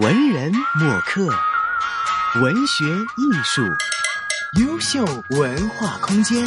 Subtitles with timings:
[0.00, 1.26] 文人墨客，
[2.40, 2.84] 文学
[3.16, 3.62] 艺术，
[4.60, 6.46] 优秀文化空间。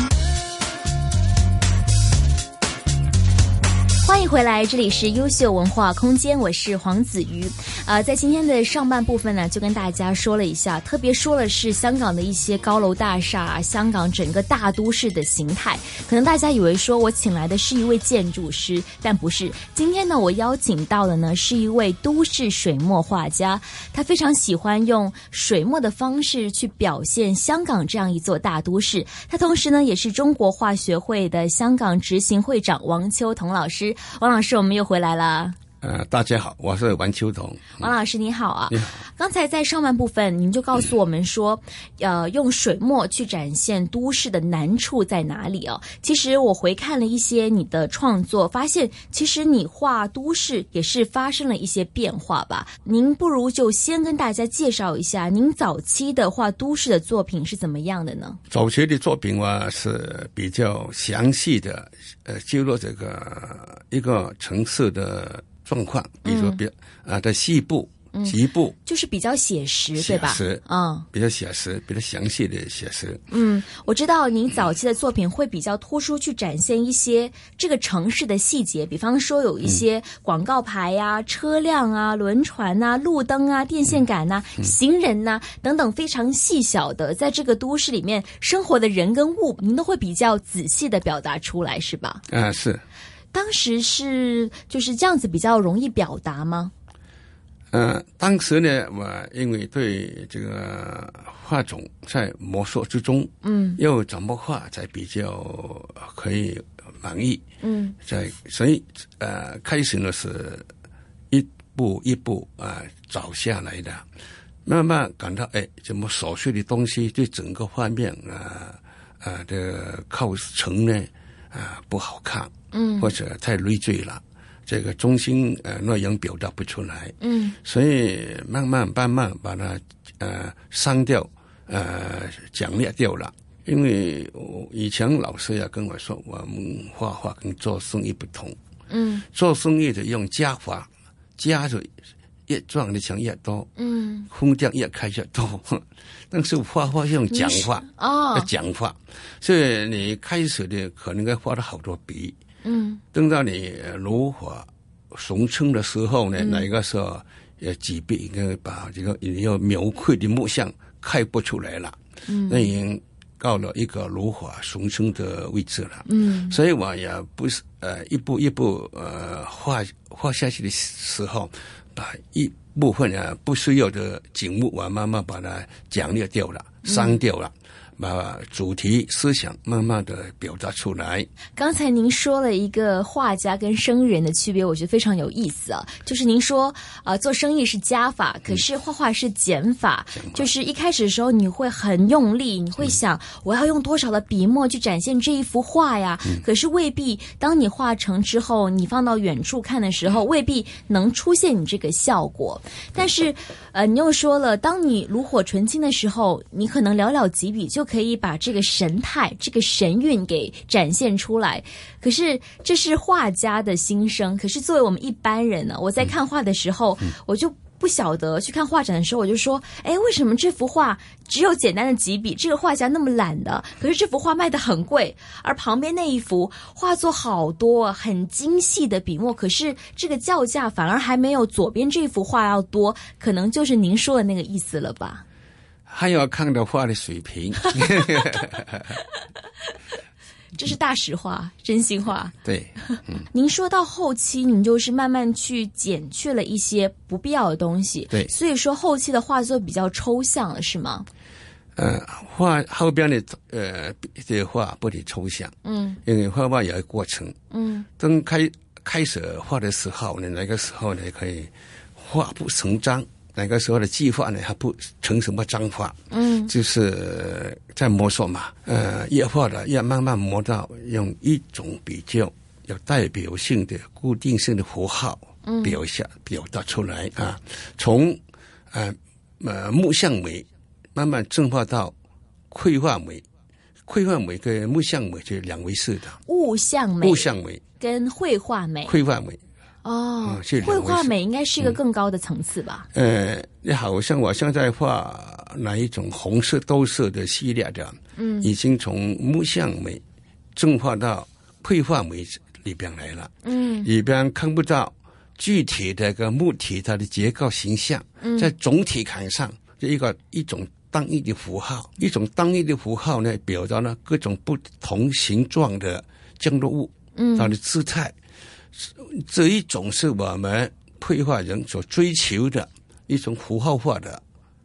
[4.08, 7.46] 欢迎回来，这里是优秀文化空间，我是黄子瑜。
[7.92, 15.78] 呃，在今天的上半部分呢，就跟大家说了一下，特别说了是香港的一些高楼大厦，香港整个大都市的形态。
[16.08, 19.52] 可能大家以为说我请来的是一位建筑师，但不是。
[19.76, 23.60] 今天呢，我邀请到的呢是一位都市水墨画家，
[23.92, 29.06] 他非常喜欢用水墨的方式去表现香港这样一座大都市。
[29.28, 33.94] 他同时呢，也是中国画学会的香港执行会长王秋彤老师。
[34.22, 35.54] 王老师，我们又回来了。
[35.82, 37.52] 呃，大家好，我是王秋彤。
[37.80, 38.70] 王老师你好啊！
[39.18, 41.60] 刚才在上半部分，您就告诉我们说，
[42.00, 45.82] 呃，用水墨去展现都市的难处在哪里哦？
[46.04, 52.68] 其实我回看了一些你的创作，发现其实你画都市也是发生了一些变化吧。
[52.84, 58.38] 您不如就先跟大家介绍一下，您早期的画都市的作品是怎么样的呢？
[58.52, 61.92] 早期的作品话是比较详细的，
[62.22, 65.44] 呃，记录这个一个城市的。
[65.72, 66.70] 状况，比如说，比
[67.06, 67.88] 啊的细部、
[68.26, 70.34] 局部，就是比较写实，对吧？
[70.34, 73.18] 实，嗯，比较写实，比较详细的写实。
[73.30, 92.22] 嗯，我知道您早期的作品会比较突出，去展现一些这个城市的细节，比方说有一些广告牌呀、车辆啊、轮船呐、路灯啊、电线杆呐、行人呐等等非常细小的，在这个都市里面生活的人跟物，您都会比较仔细的表达出来，是吧？
[92.30, 92.78] 啊，是。
[93.32, 96.72] 当时是就是这样子比较容易表达吗？
[97.74, 105.42] 嗯，当时呢，我因为对这个画种在摸索之中，嗯，要怎么画才比较
[106.14, 106.62] 可以
[107.02, 107.42] 满意？
[107.62, 108.84] 嗯，在所以
[109.20, 110.60] 呃，开始呢是
[111.30, 111.42] 一
[111.74, 113.94] 步一步啊找下来的，
[114.66, 118.78] 慢慢感到哎，怎么琐碎的东西对整个画面啊
[119.20, 121.02] 啊的构成呢
[121.50, 122.52] 啊不好看。
[122.72, 124.22] 嗯，或者太累赘了，
[124.66, 129.80] 这个中心呃内容表达不出来，嗯，所以慢慢慢慢把它
[130.20, 131.28] 呃删掉，
[131.68, 133.34] 呃讲略掉了。
[133.66, 138.54] 因为我以前老师也跟我说，我们画画跟做生意不同，
[138.90, 140.90] 嗯，做生意的用加法，
[141.38, 141.82] 加的
[142.48, 145.62] 越赚的钱越多，嗯，空间越开越多。
[146.28, 148.96] 但是画画用讲话哦，讲话，
[149.40, 152.34] 所以你开始的可能该画了好多笔。
[152.64, 154.66] 嗯，等到你炉火
[155.16, 157.20] 熊称的时候呢，那个时候
[157.60, 161.94] 呃，几笔应该把这个你要描绘的木像开不出来了。
[162.28, 163.02] 嗯，那已经
[163.40, 166.06] 到了一个炉火熊称的位置了。
[166.10, 171.50] 嗯，所以我也不是呃一步一步呃画画下去的时候，
[171.96, 177.52] 把一部分呢不需要的景物，我慢慢把它讲略掉了，删掉了。
[178.02, 181.24] 把主题思想慢慢的表达出来。
[181.54, 185.86] 刚才您说了一个画家跟生意人的区别，我觉得非常有意思啊。
[186.04, 186.74] 就是您说
[187.04, 190.04] 啊，做生意是加法，可是画画是减法。
[190.34, 196.20] 就是一开始的时候你会很用力，你会想我要用多少的笔墨去展现这一幅画呀？
[196.44, 202.60] 可是未必，当你画成之后，你放到远处看的时候，未必能出现你这个效果。
[202.92, 203.32] 但是，
[203.74, 207.86] 呃，你又说了，当你炉火纯青的时候，你可能寥寥几笔就。
[207.92, 211.62] 可以把这个神态、这个神韵给展现出来。
[212.00, 214.38] 可是这是画家的心声。
[214.38, 220.98] 可是作为我们一般人呢，我在看画的时候，我就不晓得去看画展的时候，我就说：哎，为什么这幅画
[221.28, 222.34] 只有简单的几笔？
[222.36, 225.14] 这个画家那么懒的，可是这幅画卖的很贵。
[225.44, 232.96] 而旁边那一幅画作好多很精细的笔墨，可是这个叫价反而还没有左边这幅画要多。
[233.20, 235.26] 可能就是您说的那个意思了吧？
[235.94, 237.54] 还要看的画的水平，
[240.58, 242.32] 这是大实话，真心话。
[242.44, 242.66] 对，
[243.34, 248.08] 您说到后期，您就是慢慢去减去了一些不必要的东西。
[248.10, 251.06] 对，所以说后期的画作比较抽象了，是吗？
[251.76, 252.00] 呃，
[252.36, 253.94] 画后边的呃
[254.26, 258.50] 这画不得抽象，嗯，因为画画有一个过程，嗯，等开
[258.84, 261.48] 开始画的时候呢，那个时候呢可以
[261.96, 263.04] 画不成章。
[263.34, 272.32] 那个时候的计划呢，还不成什么章法，嗯，就是在摸索嘛，呃，越画的越慢慢磨到用一种比较
[272.66, 277.40] 有代表性的固定性的符号，嗯，表下表达出来啊，
[277.78, 278.18] 从
[278.72, 278.94] 呃
[279.46, 280.46] 呃木像美
[280.94, 281.94] 慢慢进化到
[282.50, 283.24] 绘画美，
[283.86, 289.40] 绘画美跟木像美就两回事的，物像美，物像美跟绘画美，绘画美。
[289.84, 292.88] 哦嗯，是绘画美应该是一个更高的层次吧？
[292.94, 295.20] 呃，你好像我现在画
[295.56, 300.02] 哪一种红色、豆色的系列的，嗯，已经从木像美
[300.56, 301.28] 进化到
[301.64, 302.26] 绘画美
[302.64, 304.94] 里边来了，嗯，里边看不到
[305.38, 308.38] 具体的个木体它的结构形象，嗯。
[308.38, 316.04] 在总体看上这一个一种单一的符号，一种单一的符号呢，表达了各种不同形状的
[316.38, 318.14] 降落物，嗯，它的姿态，
[319.28, 322.68] 这一种是我们绘画人所追求的
[323.08, 324.22] 一种符号化的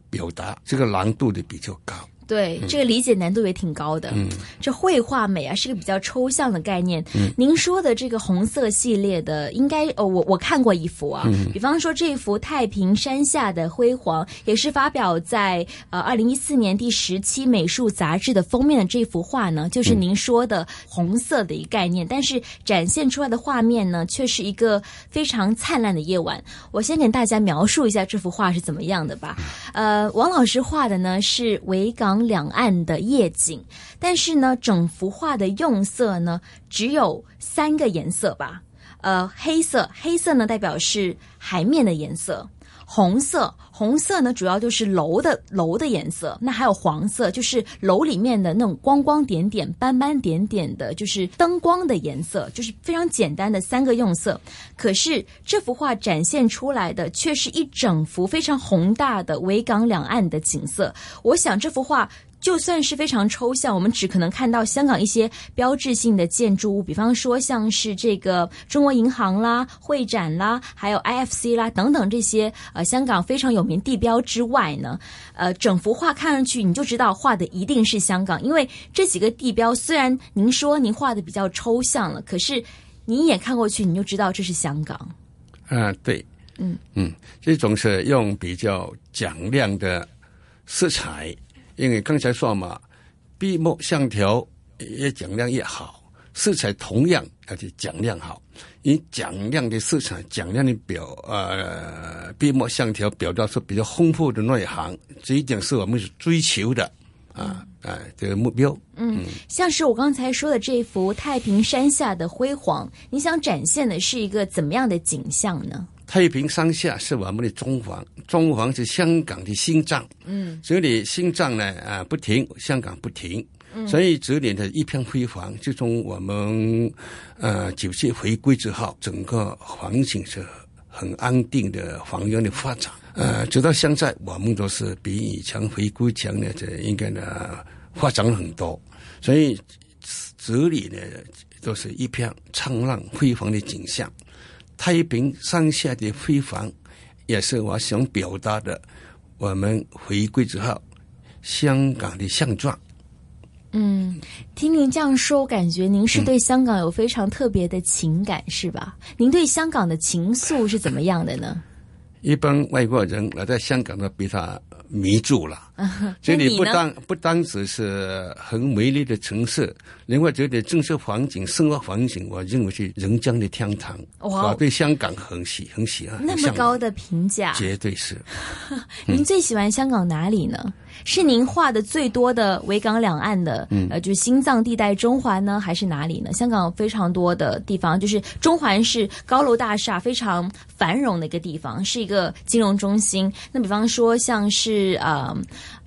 [0.09, 1.95] 表达，这个难度的比较高。
[2.27, 4.11] 对，这个理解难度也挺高的。
[4.13, 4.27] 嗯，
[4.59, 7.03] 这绘画美啊是个比较抽象的概念。
[7.15, 26.43] 嗯，您说的这个红色系列的，应该哦，我我看过一幅啊，嗯比方说这幅太平山下的辉煌，也是发表在呃二零一四年第十期美术杂志的封面的这幅画呢，就是嗯您说的红色的一个概念，但是展现出来的画面呢，却是一个非常灿烂的夜晚。
[26.71, 29.37] 我先给大家描述一下这幅画是怎么样的吧。
[29.73, 33.61] 呃，王老师画的呢是维港两岸的夜景，
[33.99, 38.61] 但是呢，整幅画的用色呢只有三个颜色吧。
[39.01, 42.49] 呃，黑色，黑色呢代表是海面的颜色。
[42.89, 54.39] 红色，红色呢主要就是楼的楼的颜色，那还有黄色，就是楼里面的那种光光点点、斑斑点点的，就是灯光的颜色，就是非常简单的三个用色。
[54.77, 60.95] 可是这幅画展现出来的却是一整幅非常宏大的维港两岸的景色。
[61.23, 62.09] 我想这幅画。
[62.39, 74.99] 就算是非常抽象，我们只可能看到香港一些标志性的建筑物，比方说像是这个中国银行啦、会展啦，还有 IFC 啦等等这些呃香港非常有名地标之外呢，
[75.33, 82.63] 呃，整幅画看上去你就知道画的一定是香港，因为这几个地标虽然您说您画的比较抽象了，可是
[83.05, 84.97] 你一眼看过去你就知道这是香港。
[85.67, 86.23] 啊，对，
[86.59, 86.77] 嗯。
[86.93, 87.11] 嗯，
[87.41, 90.07] 这种是用比较讲亮的
[90.65, 91.35] 色彩，
[91.77, 92.79] 因为刚才说嘛，
[93.37, 94.45] 闭墨线条
[94.79, 96.03] 越讲亮越好，
[96.33, 98.41] 色彩同样而且讲亮好。
[98.81, 106.89] 你讲亮的色彩、讲亮的表呃闭墨线条表达出比较丰富的内涵，这一点是我们所追求的
[107.33, 108.75] 啊啊这个目标。
[108.95, 115.87] 嗯，像是我刚才说的这幅太平山下的辉煌，你想展现的是一个怎么样的景象呢？
[116.07, 120.07] 太平山下是我们的中环，中环是香港的心脏。
[120.25, 123.45] 嗯，这里心脏呢啊不停，香港不停，
[123.75, 125.53] 嗯所以这里的一片辉煌。
[125.57, 126.89] 自从我们
[127.37, 130.43] 呃九七回归之后，整个环境是
[130.87, 132.89] 很安定的繁荣的发展。
[133.13, 137.59] 呃，直到现在，我们都是比以前回归前呢，这应该呢
[137.93, 138.79] 发展了很多。
[139.19, 139.59] 所以
[140.37, 140.99] 这里呢
[141.61, 144.09] 都是一片灿烂辉煌的景象。
[144.77, 146.71] 太平山下的辉煌，
[147.25, 148.79] 也是我想表达的。
[149.37, 150.81] 我们回归之后，
[151.41, 152.77] 香港的现状。
[153.73, 154.19] 嗯，
[154.55, 158.97] 听您这样说，我感觉您是对香港有非常特别的情感，是吧？
[159.17, 161.61] 您对香港的情愫是怎么样的呢？
[162.21, 165.66] 一般外国人来到香港都被他迷住了。
[166.21, 169.73] 这里不单不单只是很美丽的城市，
[170.05, 173.97] 另外这里政治环境、生活环境，我认为是人间的天堂。
[174.21, 178.17] 哇我对香港很喜很喜欢，那么高的评价，绝对是。
[179.05, 180.73] 您最喜欢香港哪里呢？
[181.05, 186.33] 是您画的最多的维港两岸的，嗯呃，就是心脏地带中环呢，还是哪里呢？
[186.33, 193.31] 香港有非常多的地方，就是中环是高楼大厦非常繁荣的一个地方，是一个金融中心。
[193.51, 195.37] 那比方说像是呃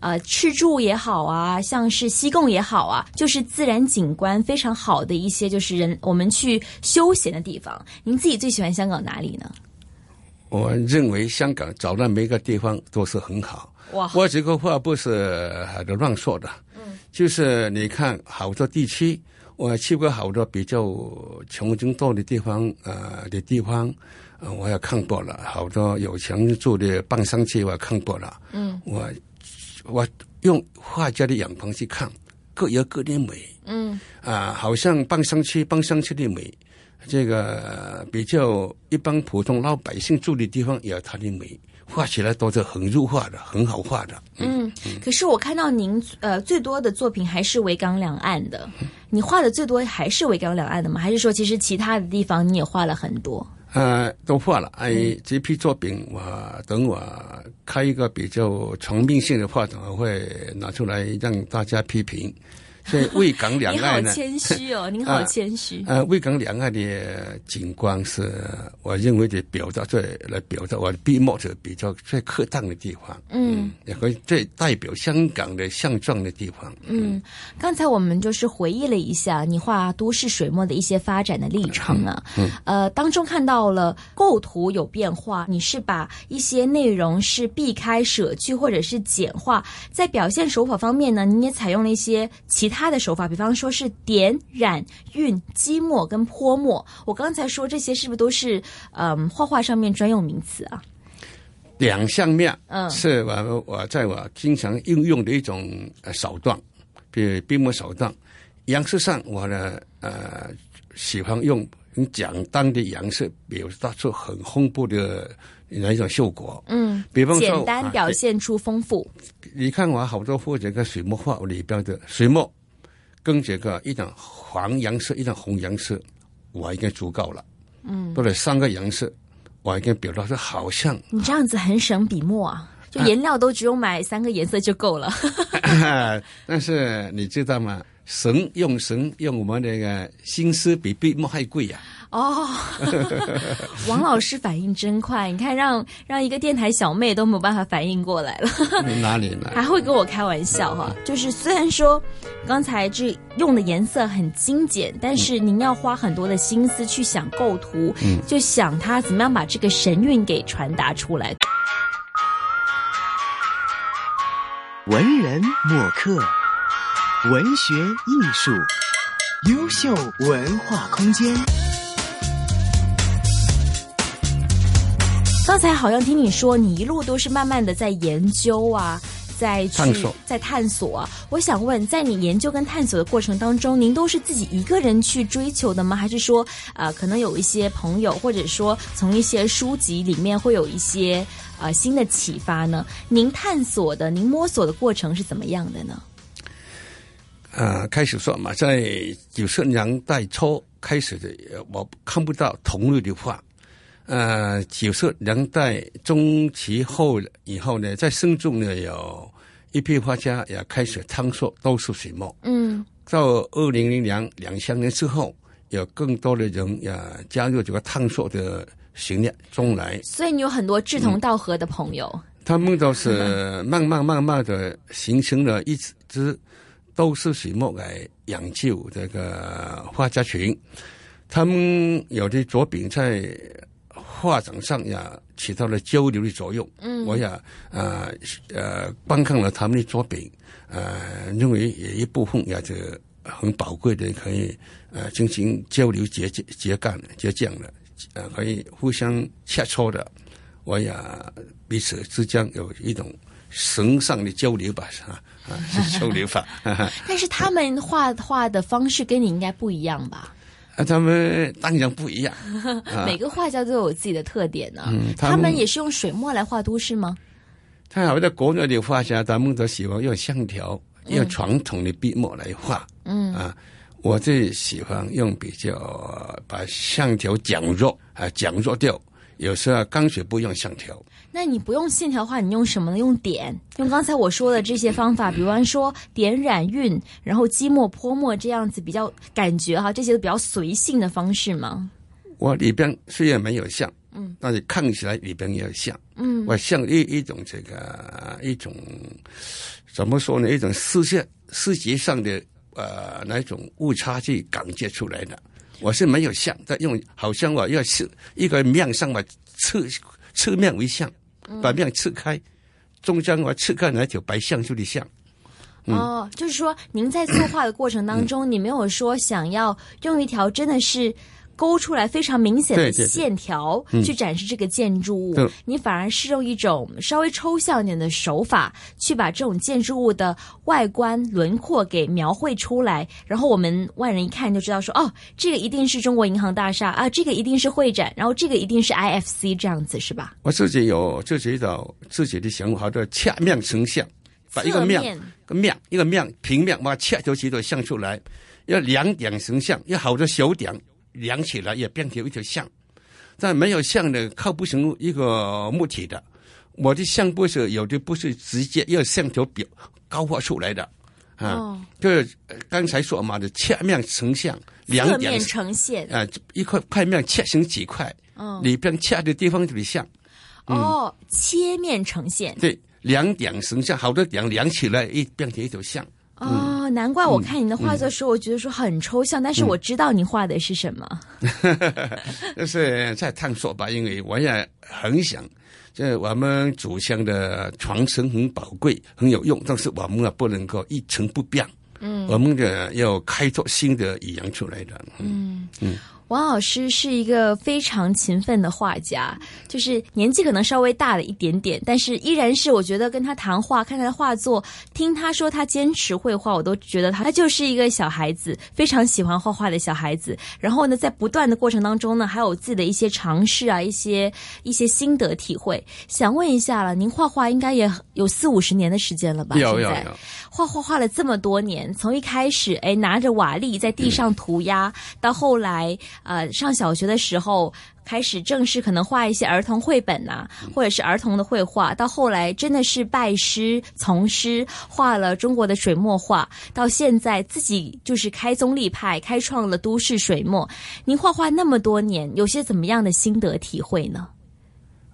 [0.01, 7.85] 呃赤柱也好啊，像是西贡也好啊，就是自然景观非常好的一些，就是人我们去休闲的地方。
[8.05, 9.51] 您自己最喜欢香港哪里呢？
[10.49, 13.73] 我认为香港找到每个地方都是很好。
[13.93, 15.51] 哇，我这个话不是
[15.99, 19.21] 乱说的，嗯，就是你看好多地区，
[19.57, 20.83] 我去过好多比较
[21.49, 23.93] 穷人多的地方，呃的地方，
[24.41, 29.09] 呃，我也看过了，好多有钱人住的半山区我也看过了，嗯，我
[29.91, 30.07] 我
[30.43, 32.11] 用画家的眼光去看，
[32.55, 36.53] 各有各的美，嗯啊，好像半山区半山区的美，
[37.07, 41.59] 这个比较一般普通老百姓住的地方也有它的美。
[41.93, 44.15] 画起来都是很入画的，很好画的。
[44.39, 44.71] 嗯，
[45.05, 48.71] 可是我看到您呃最多的作品还是维港两岸的，
[49.09, 51.01] 你画的最多还是维港两岸的吗？
[51.01, 53.45] 还是说其实其他的地方你也画了很多？
[53.73, 54.69] 呃，都画了。
[54.77, 56.21] 哎，这批作品我
[56.67, 57.01] 等我
[57.65, 62.35] 开一个比较全面性的话展，我会拿出来让大家批评。
[62.91, 65.85] 所以魏港两你好岸呢，谦虚哦， 您好谦虚。
[65.87, 68.33] 呃，魏港两岸的景观是
[68.83, 76.73] 我认为的表达最来表达我的笔墨者比较最恰当的地方，嗯，也可以最代表香港的象状的地方。
[76.87, 77.21] 嗯，
[77.59, 82.51] 刚才我们就是回忆了一下你画都市水墨的一些发展的历程啊，嗯。
[82.65, 94.85] 呃，当中看到了构图有变化，你是把一些内容是避开、舍去或者是简化，在表现手法方面呢，你也采用了一些其他的手法，比方说是点、染、
[95.15, 96.87] 晕、积墨跟泼墨。
[97.05, 100.81] 我刚才说这些是不是都是嗯画画上面专用名词啊？
[101.79, 105.69] 两相面，嗯是我我在我经常应用的一种
[106.03, 106.57] 呃手段，
[107.11, 108.15] 比如笔墨手段。
[108.67, 110.49] 颜色上，我呢呃
[110.95, 115.29] 喜欢用很简单的颜色表达出很丰富的
[115.69, 116.63] 那一种效果。
[116.69, 119.11] 嗯，比方说简单啊表现出丰富。
[119.55, 122.49] 你看我好多画这个水墨画里边的水墨，
[123.23, 126.01] 跟这个一种黄颜色、一种红颜色，
[126.53, 127.45] 我已经足够了。
[127.83, 129.11] 嗯，到了三个颜色，
[129.63, 135.11] 我已经表达出好像你这样子很省笔墨啊，就颜料都只用买三个颜色就够了。
[136.47, 137.83] 但是你知道吗？
[138.05, 141.79] 神用神用我们那个心思比笔墨还贵呀、
[142.11, 142.49] 哦，
[143.87, 148.51] 王老师反应真快，你看让让一个电台小妹都没有办法反应过来了，
[149.01, 149.53] 哪里呢？
[149.55, 150.93] 还会跟我开玩笑哈。
[151.05, 152.03] 就是虽然说
[152.47, 157.95] 刚才这用的颜色很精简，但是您要花很多的心思去想构图，
[158.27, 161.37] 就想他怎么样把这个神韵给传达出来。
[164.87, 166.19] 文人墨客，
[167.29, 168.51] 文学艺术，
[169.51, 171.37] 优秀文化空间。
[175.47, 178.99] 刚才好像听你说，你一路都是慢慢的在研究啊，
[179.39, 181.11] 在去探索在探索啊。
[181.29, 185.95] 我想问，在你研究跟探索的过程当中，您都是自己一个人去追求的吗？
[185.95, 191.27] 还是说，呃，可能有一些朋友，或者说从一些书籍里面会有一些
[191.61, 192.87] 呃新的启发呢？
[193.11, 196.03] 您探索的、您摸索的过程是怎么样的呢？
[197.53, 198.85] 呃，开始说嘛，在
[199.31, 203.43] 九十年代初开始的，呃我看不到同类的画。
[204.07, 209.31] 呃，九十年代中期后以后呢，在深圳呢有
[209.73, 212.35] 一批画家也开始探索都市水墨。
[212.43, 215.35] 嗯到二零零两两千年之后，
[215.71, 216.97] 有更多的人也
[217.29, 220.01] 加入这个探索的行列中来。
[220.03, 222.21] 所以你有很多志同道合的朋友。
[222.45, 225.77] 他们都是慢慢慢慢的形成了一
[226.09, 226.37] 支
[226.95, 230.57] 都是水墨来养就这个画家群。
[231.29, 233.39] 他们有的作品在
[233.89, 234.99] 画展上也
[235.37, 236.69] 起到了交流的作用。
[236.81, 237.25] 嗯我也
[237.71, 238.13] 呃
[238.53, 240.31] 呃观看了他们的作品，
[240.69, 244.57] 呃认为有一部分也是很宝贵的，可以
[244.91, 247.73] 呃进行交流结结干结浆的，
[248.15, 250.05] 呃可以互相切磋的。
[250.65, 250.95] 我也
[251.67, 253.13] 彼此之间有一种
[253.49, 256.47] 神上的交流吧，啊啊，是交流法。
[257.07, 260.33] 但是他们画画的方式跟你应该不一样吧？
[260.77, 262.33] 啊，他们当然不一样。
[262.87, 267.17] 啊每个画家都有自己的特点呢、嗯他他们们也是用水墨来画都市吗？
[267.89, 272.87] 他好在国内的画家，他们都喜欢用线条、用传统的笔墨来画。
[273.05, 273.55] 嗯啊，
[274.03, 278.99] 我最喜欢用比较把线条减弱啊，减弱掉。
[279.39, 282.99] 有时候干脆不用线条，那你不用线条画，你用什么呢？
[282.99, 291.89] 用点，用刚才我说的这些方法，比方说点染晕，然后积墨泼墨这样子比较感觉哈，这些都比较随性的方式吗？
[292.39, 298.75] 我里边虽然没有像，嗯，但是看起来里边也有像，嗯我像一一种这个一种
[299.93, 300.51] 怎么说呢？
[300.51, 302.43] 一种视觉视觉上的
[302.75, 305.39] 呃那种误差去感觉出来的。
[305.81, 309.23] 我是没有像，但用好像我要是一个面上嘛，
[309.57, 309.85] 侧
[310.35, 311.11] 侧面为像，
[311.63, 312.41] 把面刺开，
[313.03, 315.07] 中间我刺开那条白象就的象。
[315.87, 321.15] 嗯哦，就是说您在作画的过程当中， 你没有说想要用一条真的是。
[321.61, 324.03] 勾出来非常明显的线条嗯。
[324.03, 325.47] 去展示这个建筑物，对。
[325.67, 340.35] 你反而是用一种稍微抽象一点的手法去把这种建筑物的外观轮廓给描绘出来，然后我们外人一看就知道说，哦，这个一定是中国银行大厦啊，这个一定是会展，然后这个一定是 IFC 这样子是吧？
[340.41, 344.07] 我自己有自己的自己的想法，叫恰面成像，
[344.55, 348.19] 把一个面个面一个面平面把它切出几朵像出来，
[348.65, 350.75] 要两点成像，要好的小点
[351.13, 352.69] 量起来也变成一条像，
[353.39, 356.23] 但没有像的靠不成一个木体的。
[356.75, 359.67] 我的像不是有的不是直接要线条表
[360.09, 360.83] 高画出来的，
[361.37, 370.07] 啊哦，就是呃刚才说嘛的切面成像，两点侧面呈现，啊，一块块面切成几块，嗯，里边切的地方特别像，
[370.67, 376.07] 哦，切面呈现，对，两点成像，好多点量起来一变成一条像。
[376.37, 376.47] 哦，
[376.91, 381.21] 难怪我看你的画作的时候，我觉得说很抽象，但是我知道你画的是什么。
[382.57, 385.43] 就是在探索吧，因为我也很想，
[385.95, 391.67] 这我们祖先的传承很宝贵，很有用，但是我们啊不能够一成不变。
[392.01, 395.01] 嗯，我们的要开拓新的语言出来的。
[395.19, 395.99] 嗯嗯
[396.31, 404.63] 王老师是一个非常勤奋的画家，就是年纪可能稍微大了一点点，但是依然是我觉得跟他谈话、看他的画作、
[404.95, 410.39] 听他说他坚持绘画，我都觉得他他就是一个小孩子，非常喜欢画画的小孩子。
[410.61, 414.33] 然后呢，在不断的过程当中呢，还有自己的一些尝试啊，一些
[414.63, 415.85] 一些心得体会。
[416.07, 419.57] 想问一下了，您画画应该也有四五十年的时间了吧？
[419.57, 420.17] 有有有，
[420.49, 427.73] 画画画了这么多年，从一开始哎拿着瓦砾在地上涂鸦，到后来呃上小学的时候
[428.05, 440.69] 开始正式可能画一些儿童绘本呐、或者是儿童的绘画，到后来真的是拜师从师，画了中国的水墨画，到现在自己就是开宗立派，开创了都市水墨。
[441.05, 444.29] 您画画那么多年，有些怎么样的心得体会呢？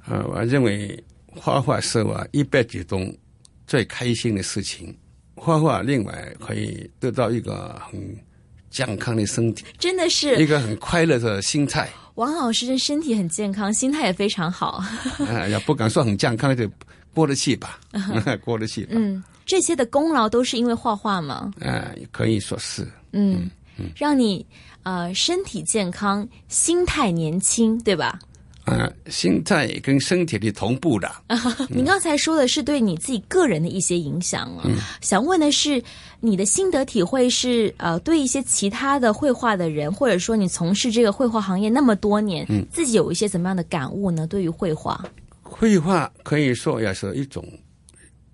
[0.08, 1.02] 呃，我认为
[1.34, 3.14] 画画是我一辈子中
[3.66, 4.96] 最开心的事情。
[5.34, 8.16] 画画另外可以得到一个很
[8.76, 11.88] 健康的身体，真的是一个很快乐的心态。
[12.16, 14.85] 王老师的身体很健康，心态也非常好。
[15.26, 16.71] 哎呀不敢说很健康，就
[17.14, 17.80] 过得去吧，
[18.45, 18.90] 过得去吧。
[18.92, 21.52] 嗯，这些的功劳都是因为画画吗？
[21.61, 22.87] 哎，可以说是。
[23.12, 23.50] 嗯，
[23.97, 24.45] 让你
[24.83, 28.18] 呃身体健康，心态年轻，对吧？
[28.66, 31.08] 啊，心态跟身体的同步的。
[31.68, 34.68] 您刚才说的是对你自己个人的一些影响啊，
[35.00, 35.80] 想问的是
[36.20, 44.26] 你的心得体会是呃对一些其他的绘画的人，或者说你从事这个绘画行业那么多年，自己有一些怎么样的感悟呢？
[44.26, 45.04] 对于绘画，
[45.42, 47.46] 绘画可以说也是一种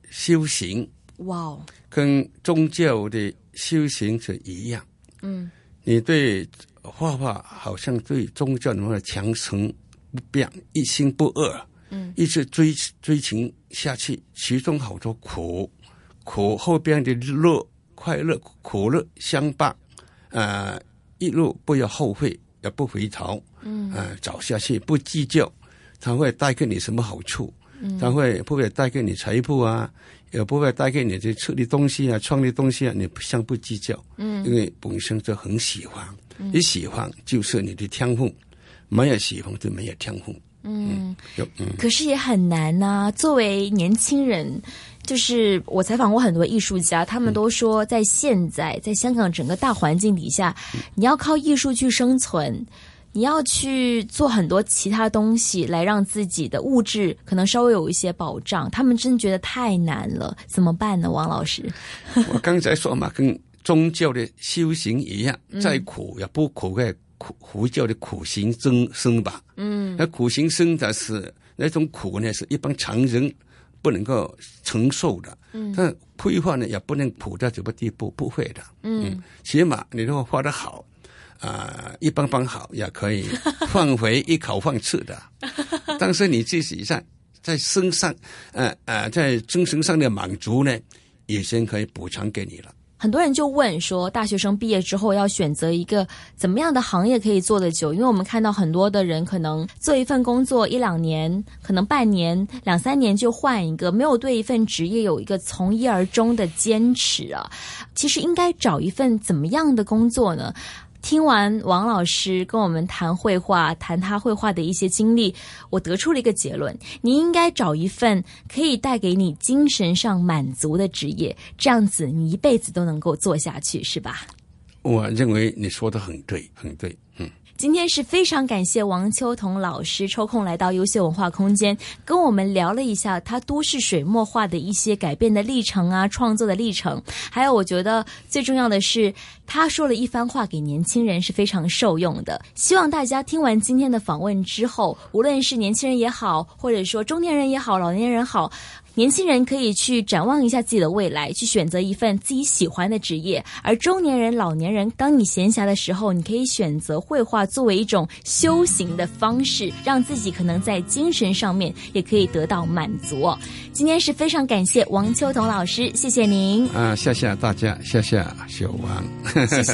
[0.09, 4.83] 修行，哇哦，跟宗教的修行是一样。
[5.21, 5.51] 嗯，
[5.85, 6.49] 你对
[6.81, 9.71] 画画好像对宗教那么强成
[10.15, 15.71] 不变，一心不二，嗯，一直追追寻下去，其中好多苦，
[16.25, 19.75] 苦后边的乐，快乐苦乐相伴，
[20.31, 20.81] 呃，
[21.19, 25.53] 一路不要后悔，也不回头，嗯，呃，走下去不计较，
[26.01, 27.53] 它会带给你什么好处？
[27.99, 29.93] 他会不会带给你财富啊？
[30.31, 36.07] 也不会带给你这吃的东西啊、穿的东西啊，你不相不计较，嗯，因为本身就很喜欢，
[36.39, 38.33] 你喜欢就是你的天赋，
[38.95, 44.61] 没有喜欢就没有天赋，嗯，有嗯可是也很难呐、作为年轻人，
[45.05, 50.55] 就是我采访过很多艺术家，他们都说，在现在在香港整个大环境底下，
[50.95, 52.67] 你要靠艺术去生存。
[53.15, 61.11] 你要去做很多其他东西来让自己的物质可能稍微有一些保障，他们真觉得太难了，怎么办呢？
[61.11, 61.71] 王老师，
[62.33, 69.41] 我刚才说嘛，跟宗教的修行一样，再苦也不苦在苦佛教的苦行僧僧吧。
[69.57, 73.33] 嗯，那苦行僧的是那种苦呢，是一般常人
[73.81, 75.39] 不能够承受的。
[75.53, 78.63] 嗯，但绘画呢，也不能苦到什么地步，不会的。
[78.83, 80.85] 嗯，起码你如果画得好。
[81.43, 83.27] 啊、一般般好也可以
[83.73, 85.21] 换回一口饭吃的，
[85.99, 87.05] 但是你自己在
[87.43, 88.15] 在身上，
[88.53, 90.79] 呃呃，在精神上的满足呢，
[91.27, 92.73] 也先可以补偿给你了。
[93.03, 97.93] 很多人就问说，大学生毕业之后要选择一个怎么样的行业可以做得久？
[97.93, 107.51] 因为我们看到很多的人可能做一份工作一两年，可能半年、两三年就换一个，没有对一份职业有一个从一而终的坚持啊。
[107.97, 110.55] 其实应该找一份怎么样的工作呢？
[111.03, 115.35] 听完王老师跟我们谈绘画，谈他绘画的一些经历，
[115.69, 124.27] 我得出了一个结论：你应该找一份可以带给你精神上满足的职业，这样子你一辈子都能够做下去，是吧？
[124.83, 127.29] 我认为你说的很对，很对，嗯。
[127.63, 137.01] 今天是非常感谢王秋彤老师抽空来到优秀文化空间，跟我们聊了一下他都市水墨画的一些改变的历程啊，创作的历程。
[137.31, 139.15] 还有，我觉得最重要的是，
[139.47, 142.43] 他说了一番话给年轻人是非常受用的。
[142.57, 148.51] 希望大家听完今天的访问之后，无论是年轻人也好，或者说中年人也好，老年人好，
[148.95, 163.31] 年轻人可以去展望一下自己的未来，去选择一份自己喜欢的职业；而中年人、老年人，当你闲暇的时候，你可以选择绘画作为一种修行的方式，让自己可能在精神上面也可以得到满足。
[163.73, 166.69] 今天是非常感谢王秋彤老师，谢谢您。
[166.69, 169.73] 啊，谢谢大家，谢谢小王，谢谢。